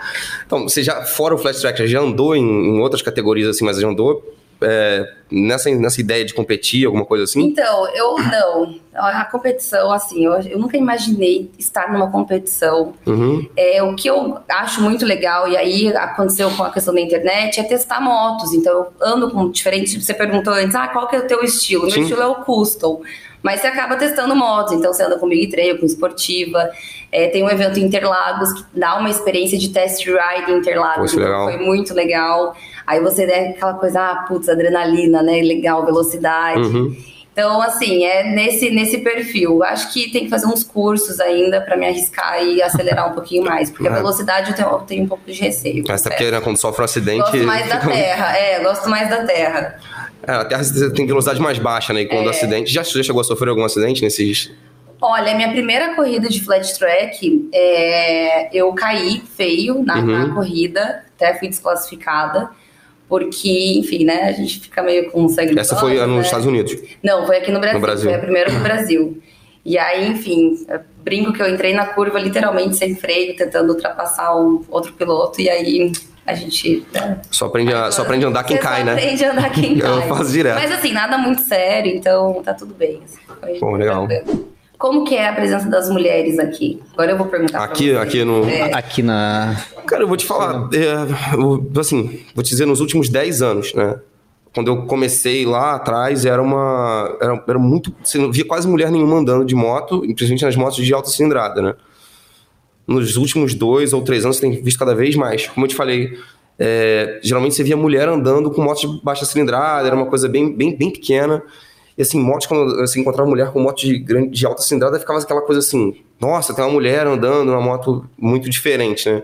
Então, 0.46 0.70
você 0.70 0.82
já, 0.82 1.02
fora 1.04 1.36
o 1.36 1.38
Flat 1.38 1.60
Track, 1.60 1.86
já 1.86 2.00
andou 2.00 2.34
em, 2.34 2.42
em 2.42 2.80
outras 2.80 3.02
categorias 3.02 3.50
assim, 3.50 3.66
mas 3.66 3.78
já 3.78 3.90
andou 3.90 4.24
é, 4.62 5.06
nessa, 5.30 5.70
nessa 5.72 6.00
ideia 6.00 6.24
de 6.24 6.34
competir, 6.34 6.86
alguma 6.86 7.04
coisa 7.06 7.24
assim? 7.24 7.42
Então, 7.42 7.88
eu 7.96 8.18
não. 8.20 8.76
A 8.94 9.24
competição, 9.26 9.92
assim, 9.92 10.26
eu, 10.26 10.34
eu 10.34 10.60
nunca 10.60 10.76
imaginei 10.76 11.50
estar 11.58 11.92
numa 11.94 12.12
competição. 12.12 12.94
Uhum. 13.06 13.48
É, 13.56 13.82
o 13.82 13.96
que 13.96 14.10
eu 14.10 14.38
acho 14.50 14.82
muito 14.82 15.06
legal, 15.06 15.48
e 15.48 15.56
aí 15.56 15.96
aconteceu 15.96 16.52
com 16.52 16.64
a 16.64 16.72
questão 16.72 16.94
da 16.94 17.00
internet, 17.00 17.60
é 17.60 17.64
testar 17.64 18.02
motos. 18.02 18.54
Então, 18.54 18.74
eu 18.74 18.88
ando 19.02 19.32
com 19.32 19.50
diferentes. 19.50 20.04
Você 20.04 20.14
perguntou 20.14 20.54
antes, 20.54 20.76
ah, 20.76 20.90
qual 20.90 21.08
que 21.08 21.16
é 21.16 21.20
o 21.20 21.28
teu 21.28 21.42
estilo? 21.42 21.84
Meu 21.84 21.92
Sim. 21.92 22.02
estilo 22.02 22.22
é 22.22 22.28
o 22.28 22.36
custom. 22.36 23.02
Mas 23.42 23.62
você 23.62 23.68
acaba 23.68 23.96
testando 23.96 24.36
motos, 24.36 24.74
então 24.74 24.94
você 24.94 25.04
anda 25.04 25.18
com 25.18 25.28
Big 25.28 25.48
Trail, 25.50 25.80
com 25.80 25.86
esportiva. 25.86 26.70
É, 27.12 27.28
tem 27.28 27.44
um 27.44 27.50
evento 27.50 27.80
em 27.80 27.84
Interlagos 27.84 28.54
que 28.54 28.66
dá 28.80 29.00
uma 29.00 29.10
experiência 29.10 29.58
de 29.58 29.70
test 29.70 30.06
ride 30.06 30.52
em 30.52 30.58
Interlagos. 30.58 31.14
Então 31.14 31.46
foi 31.46 31.58
muito 31.58 31.94
legal. 31.94 32.56
Aí 32.86 33.00
você 33.00 33.26
der 33.26 33.52
aquela 33.52 33.74
coisa, 33.74 34.00
ah, 34.00 34.26
putz, 34.28 34.48
adrenalina, 34.48 35.24
né? 35.24 35.42
Legal, 35.42 35.84
velocidade. 35.86 36.60
Uhum. 36.60 36.96
Então, 37.34 37.62
assim, 37.62 38.04
é 38.04 38.24
nesse, 38.24 38.70
nesse 38.72 38.98
perfil. 38.98 39.64
Acho 39.64 39.92
que 39.94 40.12
tem 40.12 40.26
que 40.26 40.30
fazer 40.30 40.48
uns 40.48 40.64
cursos 40.66 41.18
ainda 41.22 41.62
para 41.62 41.78
me 41.78 41.86
arriscar 41.88 42.44
e 42.44 42.62
acelerar 42.62 43.10
um 43.10 43.14
pouquinho 43.14 43.44
mais, 43.46 43.70
porque 43.70 43.88
a 43.88 43.92
É. 43.92 43.96
velocidade 43.96 44.50
eu 44.52 44.56
tenho, 44.56 44.68
eu 44.70 44.80
tenho 44.80 45.04
um 45.04 45.08
pouco 45.08 45.24
de 45.26 45.40
receio. 45.40 45.84
Mas 45.88 46.06
até 46.06 46.16
porque 46.16 46.30
né, 46.32 46.42
quando 46.42 46.58
sofre 46.58 46.82
um 46.82 46.86
acidente. 46.86 47.20
Gosto 47.22 47.44
mais 47.46 47.70
da 47.70 47.78
terra, 47.80 48.38
é, 48.38 48.60
gosto 48.60 48.90
mais 48.90 49.10
da 49.10 49.24
terra. 49.26 49.80
É, 50.28 50.32
a 50.34 50.46
terra 50.46 50.62
tem 50.94 51.08
velocidade 51.08 51.40
mais 51.40 51.58
baixa, 51.58 51.94
né? 51.94 52.02
E 52.02 52.06
É. 52.06 52.08
quando 52.08 52.30
acidente. 52.30 52.70
Já, 52.72 52.84
já 52.84 53.02
chegou 53.02 53.22
a 53.22 53.24
sofrer 53.24 53.50
algum 53.50 53.64
acidente 53.64 54.02
nesses. 54.02 54.52
Olha, 55.02 55.34
minha 55.34 55.50
primeira 55.50 55.96
corrida 55.96 56.28
de 56.30 56.44
flat 56.44 56.78
track, 56.78 57.50
é, 57.54 58.50
eu 58.56 58.72
caí 58.74 59.24
feio 59.36 59.82
na, 59.84 60.00
na 60.02 60.26
Uhum. 60.26 60.34
corrida, 60.36 61.04
até 61.16 61.34
fui 61.40 61.48
desclassificada, 61.48 62.50
porque, 63.12 63.74
enfim, 63.78 64.06
né, 64.06 64.24
a 64.24 64.32
gente 64.32 64.62
fica 64.62 64.82
meio 64.82 65.12
com 65.12 65.28
sangue 65.28 65.60
Essa 65.60 65.76
foi 65.76 65.98
olhos, 65.98 66.08
nos 66.08 66.16
né? 66.20 66.22
Estados 66.24 66.46
Unidos. 66.46 66.78
Não, 67.04 67.28
foi 67.28 67.40
aqui 67.40 67.52
no 67.52 67.60
Brasil, 67.60 67.78
No 67.82 67.86
Brasil. 67.86 68.10
foi 68.10 68.18
a 68.18 68.22
primeira 68.22 68.52
no 68.54 68.60
Brasil. 68.64 69.22
E 69.66 69.78
aí, 69.78 70.08
enfim, 70.08 70.66
eu 70.70 70.80
brinco 71.04 71.34
que 71.34 71.42
eu 71.42 71.50
entrei 71.54 71.74
na 71.74 71.88
curva 71.88 72.18
literalmente 72.18 72.78
sem 72.78 72.96
freio, 72.96 73.36
tentando 73.36 73.74
ultrapassar 73.74 74.34
um 74.40 74.64
outro 74.70 74.94
piloto, 74.94 75.42
e 75.42 75.50
aí 75.50 75.92
a 76.26 76.34
gente. 76.34 76.86
né, 76.94 77.20
Só 77.30 77.48
aprende 77.48 77.74
a, 77.74 77.92
só 77.92 78.04
aprende 78.04 78.24
a 78.24 78.30
andar 78.30 78.46
quem 78.46 78.56
cai, 78.58 78.80
só 78.80 78.86
né? 78.86 78.94
aprende 78.94 79.26
a 79.26 79.32
andar 79.34 79.52
quem 79.52 79.76
Eu 79.78 80.00
cai. 80.00 80.08
faço 80.08 80.32
direto. 80.32 80.56
Mas 80.56 80.72
assim, 80.72 80.94
nada 80.94 81.18
muito 81.18 81.42
sério, 81.42 81.94
então 81.94 82.42
tá 82.46 82.54
tudo 82.54 82.74
bem. 82.74 83.02
assim, 83.04 83.18
foi 83.42 83.60
Pô, 83.60 83.76
legal. 83.76 84.08
tranquilo. 84.08 84.51
Como 84.82 85.06
que 85.06 85.14
é 85.16 85.30
a 85.30 85.34
presença 85.34 85.70
das 85.70 85.90
mulheres 85.92 86.40
aqui? 86.40 86.82
Agora 86.94 87.12
eu 87.12 87.18
vou 87.18 87.28
perguntar 87.28 87.60
pra 87.60 87.66
Aqui, 87.66 87.92
você. 87.92 87.98
aqui 87.98 88.24
no. 88.26 88.44
É. 88.50 88.74
Aqui 88.74 89.04
na. 89.04 89.56
Cara, 89.86 90.02
eu 90.02 90.08
vou 90.08 90.18
te 90.18 90.26
falar, 90.26 90.68
é, 90.74 91.36
eu- 91.36 91.72
assim, 91.80 92.20
vou 92.34 92.44
te 92.44 92.50
dizer, 92.50 92.66
nos 92.66 92.80
últimos 92.82 93.08
10 93.08 93.44
anos, 93.44 93.74
né? 93.76 94.00
Quando 94.56 94.70
eu 94.70 94.86
comecei 94.88 95.46
lá 95.46 95.76
atrás, 95.76 96.26
era 96.26 96.42
uma. 96.42 97.16
Era, 97.22 97.44
era 97.48 97.60
muito. 97.60 97.94
Você 98.04 98.18
não 98.18 98.32
via 98.32 98.44
quase 98.44 98.68
mulher 98.68 98.90
nenhuma 98.92 99.18
andando 99.20 99.46
de 99.46 99.54
moto, 99.56 100.00
principalmente 100.02 100.44
nas 100.46 100.56
motos 100.56 100.84
de 100.84 100.94
alta 100.94 101.10
cilindrada, 101.12 101.62
né? 101.62 101.74
Nos 102.88 103.16
últimos 103.18 103.54
dois 103.54 103.94
ou 103.94 104.02
três 104.02 104.26
anos, 104.26 104.38
você 104.38 104.42
tem 104.50 104.62
visto 104.64 104.80
cada 104.80 104.96
vez 104.96 105.16
mais. 105.16 105.48
Como 105.48 105.64
eu 105.66 105.70
te 105.70 105.76
falei, 105.76 106.18
é, 106.60 107.20
geralmente 107.24 107.54
você 107.56 107.64
via 107.64 107.78
mulher 107.78 108.10
andando 108.10 108.50
com 108.52 108.62
motos 108.62 108.82
de 108.82 109.02
baixa 109.04 109.26
cilindrada, 109.26 109.88
era 109.88 109.96
uma 109.96 110.08
coisa 110.08 110.28
bem, 110.28 110.52
bem, 110.54 110.76
bem 110.76 110.90
pequena. 110.92 111.42
E 112.02 112.04
assim, 112.04 112.20
motos, 112.20 112.48
quando 112.48 112.78
você 112.78 113.00
encontrava 113.00 113.30
mulher 113.30 113.52
com 113.52 113.60
moto 113.60 113.80
de, 113.80 114.00
grande, 114.00 114.32
de 114.32 114.44
alta 114.44 114.64
cilindrada, 114.64 115.00
ficava 115.00 115.20
aquela 115.20 115.42
coisa 115.44 115.60
assim: 115.60 116.02
nossa, 116.20 116.52
tem 116.52 116.66
uma 116.66 116.72
mulher 116.72 117.06
andando 117.06 117.46
numa 117.46 117.62
moto 117.62 118.10
muito 118.18 118.50
diferente, 118.50 119.08
né? 119.08 119.22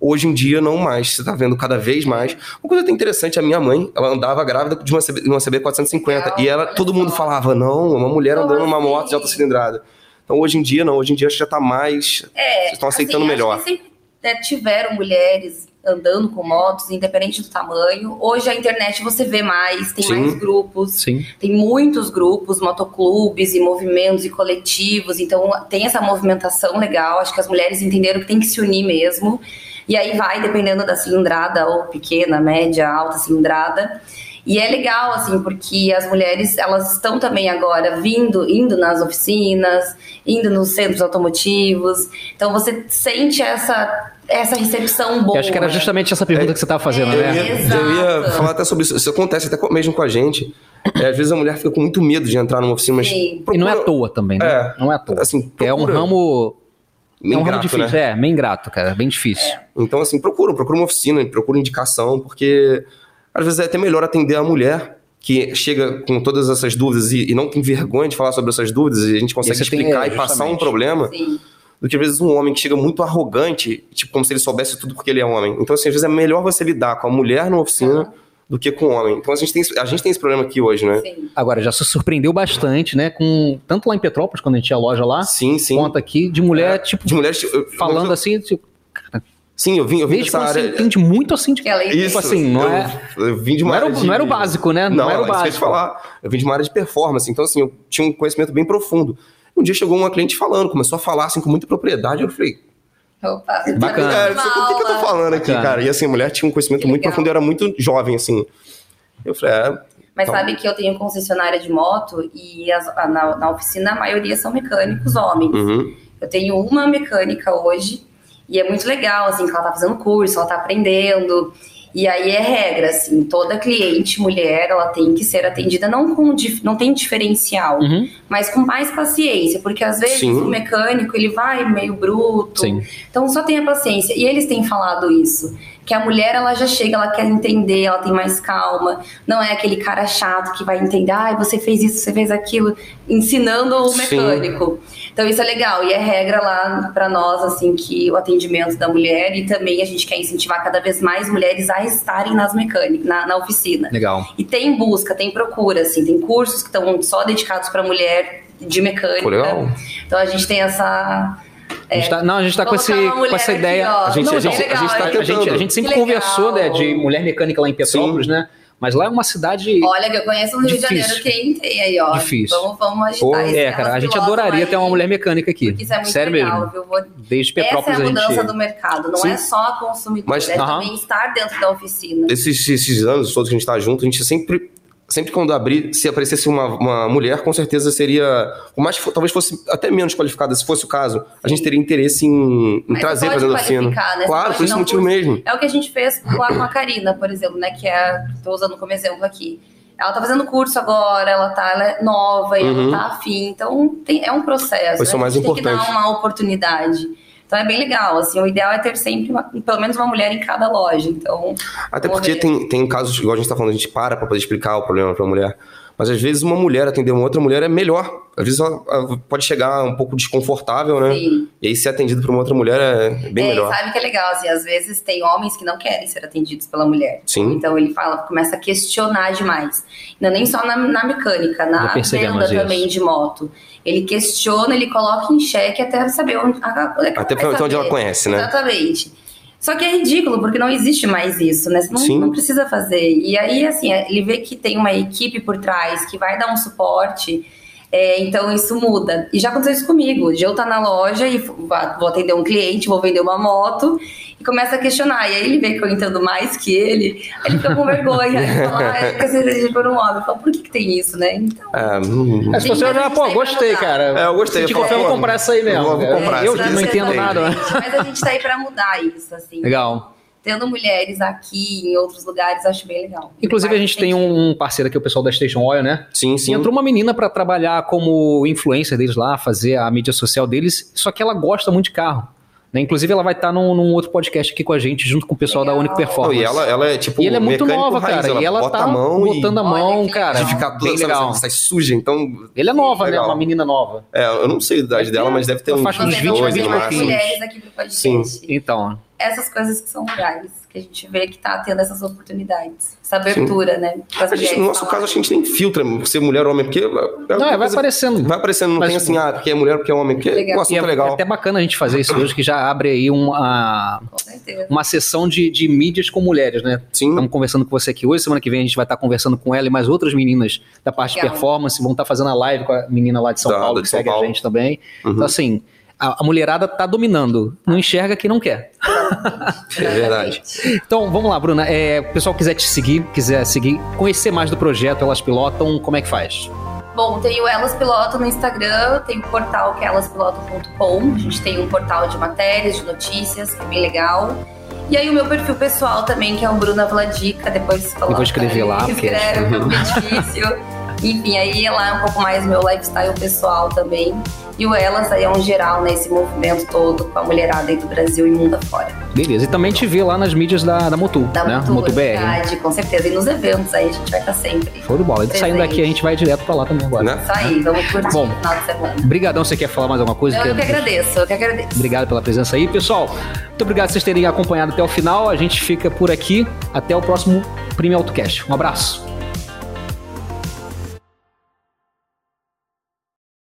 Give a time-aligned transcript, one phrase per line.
[0.00, 1.14] Hoje em dia, não mais.
[1.14, 2.36] Você tá vendo cada vez mais.
[2.60, 5.38] Uma coisa até interessante, a minha mãe, ela andava grávida de uma CB, de uma
[5.38, 6.24] CB 450.
[6.24, 8.86] Legal, e ela, todo mundo falava, não, uma mulher andando numa assim?
[8.88, 9.84] moto de alta cilindrada.
[10.24, 10.96] Então hoje em dia, não.
[10.96, 12.24] Hoje em dia acho que já tá mais.
[12.34, 13.60] É, Vocês estão aceitando assim, melhor.
[13.60, 13.87] Sempre
[14.22, 18.18] né, tiveram mulheres andando com motos, independente do tamanho.
[18.20, 20.20] Hoje a internet você vê mais, tem Sim.
[20.20, 20.92] mais grupos.
[20.94, 21.24] Sim.
[21.38, 27.20] Tem muitos grupos, motoclubes e movimentos e coletivos, então tem essa movimentação legal.
[27.20, 29.40] Acho que as mulheres entenderam que tem que se unir mesmo.
[29.88, 34.02] E aí vai dependendo da cilindrada, ou pequena, média, alta cilindrada.
[34.48, 39.94] E é legal, assim, porque as mulheres, elas estão também agora vindo, indo nas oficinas,
[40.26, 42.08] indo nos centros automotivos.
[42.34, 45.36] Então você sente essa, essa recepção boa.
[45.36, 47.34] Eu acho que era justamente essa pergunta que você estava fazendo, Eu né?
[47.46, 47.84] ia, Exato.
[47.84, 48.96] eu ia falar até sobre isso.
[48.96, 50.54] Isso acontece até com- mesmo com a gente.
[50.98, 53.08] É, às vezes a mulher fica com muito medo de entrar numa oficina, mas.
[53.08, 53.44] Sim.
[53.52, 54.46] E não é à procura- toa também, né?
[54.46, 54.74] É.
[54.80, 55.20] Não é à toa.
[55.20, 56.56] Assim, é um procura- ramo.
[57.20, 58.00] meio é um ramo difícil, né?
[58.12, 59.52] é, bem ingrato, cara, bem difícil.
[59.76, 62.84] Então, assim, procura, procura uma oficina, procura indicação, porque
[63.38, 67.30] às vezes é até melhor atender a mulher que chega com todas essas dúvidas e,
[67.30, 69.80] e não tem vergonha de falar sobre essas dúvidas e a gente consegue Esse tem-
[69.80, 71.38] explicar é, e passar um problema, Sim.
[71.80, 74.78] do que às vezes um homem que chega muito arrogante, tipo, como se ele soubesse
[74.78, 75.56] tudo porque ele é homem.
[75.60, 78.12] Então, assim, às vezes é melhor você lidar com a mulher na oficina
[78.48, 79.18] do que com o homem.
[79.18, 81.00] Então a gente tem, a gente tem esse problema aqui hoje, né?
[81.00, 81.28] Sim.
[81.36, 83.10] Agora, já se surpreendeu bastante, né?
[83.10, 85.76] Com, tanto lá em Petrópolis, quando a gente tinha loja lá, Sim, sim.
[85.76, 88.66] conta aqui, de mulher, É, tipo, de mulheres eu- falando eu- assim, tipo,
[89.60, 90.70] Sim, eu vim, eu vim mesmo dessa você área.
[90.70, 93.00] entende muito assim, de, Que ela tipo Isso, assim, não eu, é...
[93.16, 94.88] eu vim de uma Não era, o- área de- não era o básico, né?
[94.88, 95.64] Não, Não, era o isso que eu ia te básico.
[95.64, 96.18] falar.
[96.22, 99.18] Eu vim de uma área de performance, então assim, eu tinha um conhecimento bem profundo.
[99.56, 102.60] Um dia chegou uma cliente falando, começou a falar assim com muita propriedade, eu falei,
[103.20, 104.14] Opa, Bacana.
[104.14, 105.62] é, isso aqui, o que, que eu tô falando aqui, Bacana.
[105.68, 105.82] cara?
[105.82, 108.46] E assim, a mulher tinha um conhecimento muito profundo, eu era muito jovem, assim.
[109.24, 109.70] Eu falei, é,
[110.14, 113.94] Mas Então- sabe que eu tenho concessionária de moto e as- na, na oficina a
[113.96, 115.52] maioria são mecânicos homens.
[115.52, 118.04] uhum, Eu tenho uma mecânica hoje
[118.48, 121.52] e é muito legal, assim, que ela tá fazendo curso, ela tá aprendendo.
[121.94, 126.34] E aí é regra, assim, toda cliente mulher, ela tem que ser atendida não com
[126.62, 128.08] não tem diferencial, Uhum.
[128.28, 130.32] mas com mais paciência, porque às vezes Sim.
[130.32, 132.60] o mecânico, ele vai meio bruto.
[132.60, 132.82] Sim.
[133.10, 134.14] Então só tenha paciência.
[134.16, 135.56] E eles têm falado isso,
[135.88, 139.00] que a mulher ela já chega, ela quer entender, ela tem mais calma.
[139.26, 142.76] Não é aquele cara chato que vai entender, ai, você fez isso, você fez aquilo,
[143.08, 143.96] ensinando o Sim.
[143.96, 144.78] mecânico.
[145.10, 148.86] Então isso é legal e é regra lá pra nós assim que o atendimento da
[148.86, 153.06] mulher e também a gente quer incentivar cada vez mais mulheres a estarem nas mecânicas,
[153.06, 153.88] na, na oficina.
[153.90, 154.28] Legal.
[154.36, 158.82] E tem busca, tem procura, assim, tem cursos que estão só dedicados para mulher de
[158.82, 159.26] mecânica.
[159.26, 159.70] Legal.
[160.06, 161.38] Então a gente tem essa
[161.90, 163.88] A gente tá- não, a gente tá com, esse, com essa ideia.
[163.90, 166.52] A gente- Não, a gente- não, a gente tá a gente, a gente sempre conversou
[166.52, 166.76] né, legal.
[166.78, 168.48] de mulher mecânica lá em Petrópolis, né?
[168.80, 169.80] Mas lá é uma cidade.
[169.82, 170.88] Olha, que eu conheço no Rio Difícil.
[170.88, 172.12] de Janeiro quem tem aí, ó.
[172.12, 172.56] Difícil.
[172.60, 173.56] Vamos, vamos agitar Pô, isso.
[173.56, 175.70] É, cara, a gente adoraria aí, ter uma mulher mecânica aqui.
[175.70, 176.70] Porque isso é muito Sério legal, mesmo.
[176.72, 176.84] viu?
[176.84, 178.46] Vou- Desde Essa é Petrópolis a a mudança gente.
[178.46, 179.30] do mercado, não Sim.
[179.32, 180.78] é só a consumidor, Mas- é Aham.
[180.80, 182.26] também estar dentro da oficina.
[182.30, 184.70] esses, esses anos todos que a gente tá junto, a gente sempre.
[185.10, 188.52] Sempre quando abrir, se aparecesse uma, uma mulher, com certeza seria.
[188.74, 192.26] Por mais talvez fosse até menos qualificada, se fosse o caso, a gente teria interesse
[192.26, 193.88] em, em trazer da oficina.
[193.90, 194.26] né?
[194.26, 195.16] Claro, por esse motivo curso.
[195.16, 195.42] mesmo.
[195.46, 197.70] É o que a gente fez lá com a Karina, por exemplo, né?
[197.70, 198.22] Que é.
[198.44, 199.58] Tô usando como exemplo aqui.
[199.98, 202.88] Ela tá fazendo curso agora, ela tá ela é nova e Uhum.
[202.92, 203.48] ela tá afim.
[203.48, 205.02] Então tem- é um processo.
[205.02, 205.16] Isso é né?
[205.16, 205.86] o mais gente tem que importante.
[205.86, 207.08] dar uma oportunidade.
[207.48, 208.18] Então é bem legal.
[208.18, 211.08] Assim, o ideal é ter sempre uma- pelo menos uma mulher em cada loja.
[211.08, 211.54] Então.
[211.90, 212.40] Até porque ver.
[212.40, 214.82] tem, tem casos, igual a gente tá falando, a gente para pra poder explicar o
[214.82, 215.56] problema pra mulher.
[215.96, 218.28] Mas às vezes uma mulher atender uma outra mulher é melhor.
[218.36, 221.12] Às vezes ela, pode chegar um pouco desconfortável, né?
[221.12, 221.48] Sim.
[221.60, 223.74] E aí ser atendido por uma outra mulher é bem É, melhor.
[223.74, 226.86] sabe que é legal, assim, às vezes tem homens que não querem ser atendidos pela
[226.86, 227.22] mulher.
[227.26, 227.54] Sim.
[227.54, 229.84] Então ele fala, começa a questionar demais.
[230.20, 233.50] Não é nem só na, na mecânica, na venda também de moto.
[233.84, 237.88] Ele questiona, ele coloca em xeque até saber onde, é Até pra onde ela saber.
[237.88, 238.38] conhece, né?
[238.38, 239.12] Exatamente.
[239.60, 241.82] Só que é ridículo, porque não existe mais isso, né?
[241.82, 243.18] Você não, não precisa fazer.
[243.18, 246.56] E aí, assim, ele vê que tem uma equipe por trás que vai dar um
[246.56, 247.44] suporte,
[247.90, 249.28] é, então isso muda.
[249.32, 252.88] E já aconteceu isso comigo, de eu estar na loja e vou atender um cliente,
[252.88, 253.98] vou vender uma moto,
[254.40, 255.28] e começa a questionar.
[255.30, 258.38] E aí ele vê que eu entendo mais que ele, aí ele fica com vergonha.
[258.40, 260.14] Aí ele fala, ah, eu atendido por um homem.
[260.16, 261.34] Eu falo, por que, que tem isso, né?
[261.34, 264.02] Então, É, hum, Mas se Sim, você mas a já, gente pô, gostei, cara.
[264.20, 265.84] É, eu gostei, Senti eu falei, confiança, pô, vou comprar essa aí mesmo.
[265.84, 267.50] vou- vou comprar eu não entendo nada.
[267.50, 267.56] né?
[267.72, 269.60] Mas a gente tá aí pra mudar isso, assim.
[269.60, 270.14] Legal.
[270.40, 273.32] Tendo mulheres aqui, em outros lugares, eu acho bem legal.
[273.42, 276.06] Inclusive, a gente tem um parceiro aqui, o pessoal da Station Oil, né?
[276.14, 276.54] sim, E sim.
[276.54, 281.10] entrou uma menina pra trabalhar como influencer deles lá, fazer a mídia social deles, só
[281.10, 282.28] que ela gosta muito de carro.
[282.72, 282.80] Né?
[282.82, 285.38] Inclusive, ela vai estar num, num outro podcast aqui com a gente, junto com o
[285.38, 285.80] pessoal da Legal.
[285.80, 286.38] Único Não, Performance.
[286.40, 288.28] e ela, ela é tipo E ela é muito nova, raiz, cara.
[288.28, 290.38] Ela e ela bota tá a mão botando e a mão, que cara.
[290.44, 291.34] de ficar bem toda legal.
[291.34, 292.28] sai suja, então.
[292.54, 293.22] Ele é nova, Legal.
[293.22, 293.28] né?
[293.28, 294.04] Uma menina nova.
[294.12, 296.20] É, eu não sei a idade dela, mas deve ter uns Você 20 vai mais
[296.20, 297.04] trazer no mais pouquinho.
[297.04, 297.04] máximo.
[297.04, 298.00] mulheres aqui pro podcast.
[298.00, 298.22] Sim.
[298.48, 300.50] Então, Essas coisas que são legais,
[300.80, 302.96] que a gente vê que tá tendo essas oportunidades.
[303.02, 303.94] Essa abertura, né?
[304.16, 305.00] pras A gente, no nosso falarem.
[305.00, 306.80] caso, que a gente nem filtra ser mulher ou homem, porque.
[306.80, 308.22] É não, é, vai aparecendo.
[308.26, 310.56] Vai aparecendo, não Mas- tem assim, ah, porque é mulher, porque é homem, porque Legal.
[310.56, 311.08] o E assunto é, é legal.
[311.08, 314.02] é até bacana a gente fazer isso hoje, que já abre aí uma,
[314.68, 316.82] uma sessão de, de mídias com mulheres, né?
[316.92, 317.10] Sim.
[317.10, 319.54] Estamos conversando com você aqui hoje, semana que vem a gente vai estar conversando com
[319.54, 321.32] ela e mais outras meninas da parte de Legal.
[321.32, 323.80] performance, vão estar fazendo a live com a menina lá de São Da- Paulo, da
[323.80, 324.26] que de São segue a Paulo.
[324.26, 324.78] gente também.
[325.04, 325.12] Uhum.
[325.12, 325.62] Então, assim,
[325.98, 328.72] a, a mulherada tá dominando, não enxerga quem não quer.
[329.78, 330.42] É verdade.
[330.66, 331.64] Então, vamos lá, Bruna.
[331.66, 335.96] É, o pessoal quiser te seguir, quiser seguir, conhecer mais do projeto, elas pilotam, como
[335.96, 336.50] é que faz?
[336.94, 341.14] Bom, tem o Elas Pilotam no Instagram, tem o portal que é elaspilotam.com.
[341.14, 344.36] A gente tem um portal de matérias, de notícias, que é bem legal.
[344.90, 348.16] E aí o meu perfil pessoal também, que é o Bruna Vladica, depois coloca Eu
[348.16, 350.44] vou escrever lá, porque- Escreve, pouco difícil.
[351.02, 354.12] Enfim, aí lá é um pouco mais meu lifestyle pessoal também.
[354.58, 355.92] E o Elas aí é um geral, né?
[355.92, 358.88] Esse movimento todo com a mulherada aí do Brasil e mundo afora.
[359.14, 359.44] Beleza.
[359.44, 361.56] E também te vê lá nas mídias da, da Motu, Da né?
[361.58, 362.00] Motu, Motu BR.
[362.00, 363.08] verdade, com certeza.
[363.08, 364.82] E nos eventos aí a gente vai estar sempre.
[364.82, 365.24] Show de bola.
[365.24, 367.04] E saindo daqui, a gente vai direto pra lá também agora.
[367.04, 367.18] Né?
[367.22, 368.26] Isso aí, vamos curtir Bom.
[368.26, 368.94] o final de semana.
[368.98, 370.36] Obrigadão, você quer falar mais alguma coisa?
[370.38, 371.68] Eu, eu que agradeço, eu que agradeço.
[371.76, 372.66] Obrigado pela presença aí.
[372.66, 375.28] Pessoal, muito obrigado por vocês terem acompanhado até o final.
[375.30, 376.46] A gente fica por aqui.
[376.74, 377.42] Até o próximo
[377.76, 378.50] Prime AutoCast.
[378.50, 379.17] Um abraço.